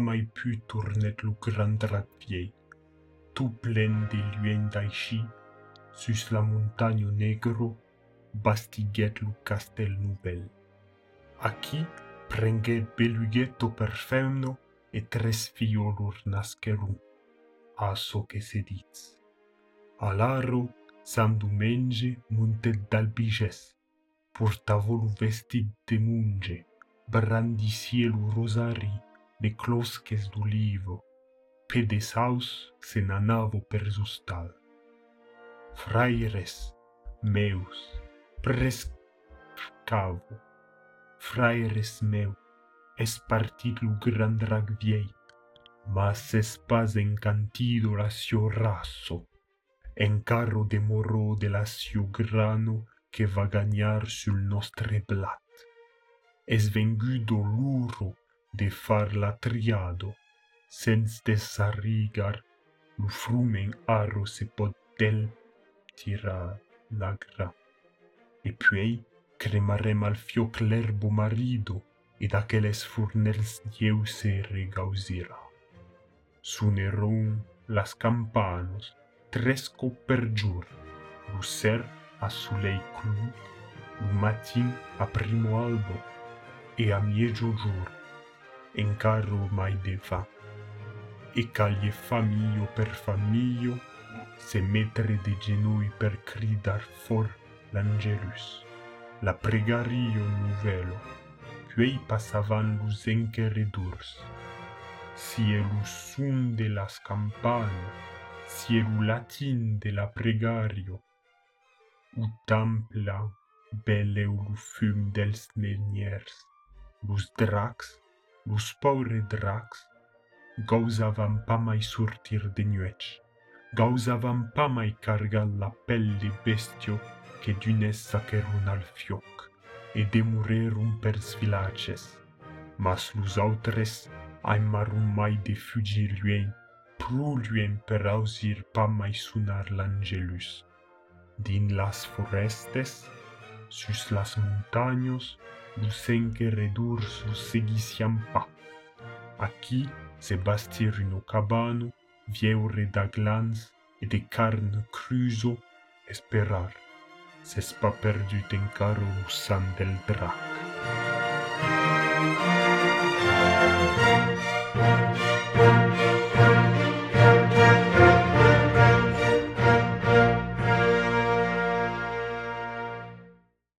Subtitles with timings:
[0.00, 2.52] mai pu tourner le grand drapier,
[3.34, 5.22] tout plein de luens d'Aichi,
[5.92, 7.76] sus la montagne negro,
[8.34, 10.42] bastiguet le castel nouvel.
[11.40, 11.84] Aqui
[12.28, 14.58] prenguet belughetto per femno
[14.92, 16.96] e tres fiolur nascerum,
[17.76, 19.20] aso che sedits.
[19.98, 20.68] Alaro,
[21.02, 23.74] San dumenge montet d'albiges,
[24.32, 26.66] portavolu vestit de munge,
[27.08, 27.70] brandi
[28.34, 28.92] rosari,
[29.40, 31.00] de closques d'olivo,
[31.66, 34.50] pe de saus se n'anavo per justal.
[35.82, 36.74] Fraires
[37.22, 37.78] meus,
[38.42, 40.36] prescavo,
[41.18, 42.34] fraires meu,
[42.98, 45.08] es partit lo gran drac viei,
[45.86, 49.26] mas es pas encantido la sio raso,
[49.96, 55.40] en carro de moro de la sio grano que va gagnar sul nostre blat.
[56.46, 58.14] Es vengudo l'uro
[58.60, 60.14] de far la triado,
[60.68, 62.44] sens desarrigar,
[62.98, 65.30] un frumen aro se potel
[65.96, 67.46] tira l'agra.
[68.44, 68.92] E puei
[69.40, 71.76] cremarem al fioc l'erbo marido,
[72.20, 75.38] ed aceles furnels Dieu se regausira.
[76.42, 78.94] Suneron las campanos,
[79.30, 80.66] tresco per giur,
[81.32, 81.80] lucer
[82.20, 83.32] a sulei clu,
[84.04, 85.96] un matin a primo albo,
[86.76, 87.99] e a miejo giur
[88.74, 90.26] en carro mai deva
[91.32, 93.78] e caglie famigio per famigio
[94.36, 97.28] se mettere de genui per cridar for
[97.70, 98.64] l'angelus.
[99.20, 100.98] La pregario nuvelo,
[101.74, 104.18] quei passavan lusenchere durs
[105.20, 107.88] cielus sun de las campane
[108.46, 111.02] cielu latin de la pregario.
[112.16, 112.86] U plan
[113.84, 114.24] belle
[114.56, 116.34] fum dels neniers
[117.06, 118.00] lus drax
[118.50, 119.86] L'uspaure drax,
[120.66, 123.20] pa pamai surtir de nuec,
[123.76, 126.98] pa pamai carga la pelle bestio
[127.40, 129.50] che dunes sacerun al fioc,
[129.94, 132.18] e demurerum per svilaces.
[132.76, 134.10] Mas lus autres
[134.42, 136.52] aimarum mai de fugir luen,
[136.98, 140.64] pruluen per ausir pamai sunar l'angelus.
[141.38, 143.08] Din las forestes,
[143.68, 145.38] sus las montagnos,
[145.76, 148.46] lucenque redur sus segisiam pa.
[149.38, 149.88] Aquí
[150.18, 151.92] se bastir in cabano,
[152.26, 153.72] vieure da glans
[154.02, 155.56] e de carne cruzo
[156.08, 156.72] esperar,
[157.42, 160.36] se spa perdut en caro san del drac.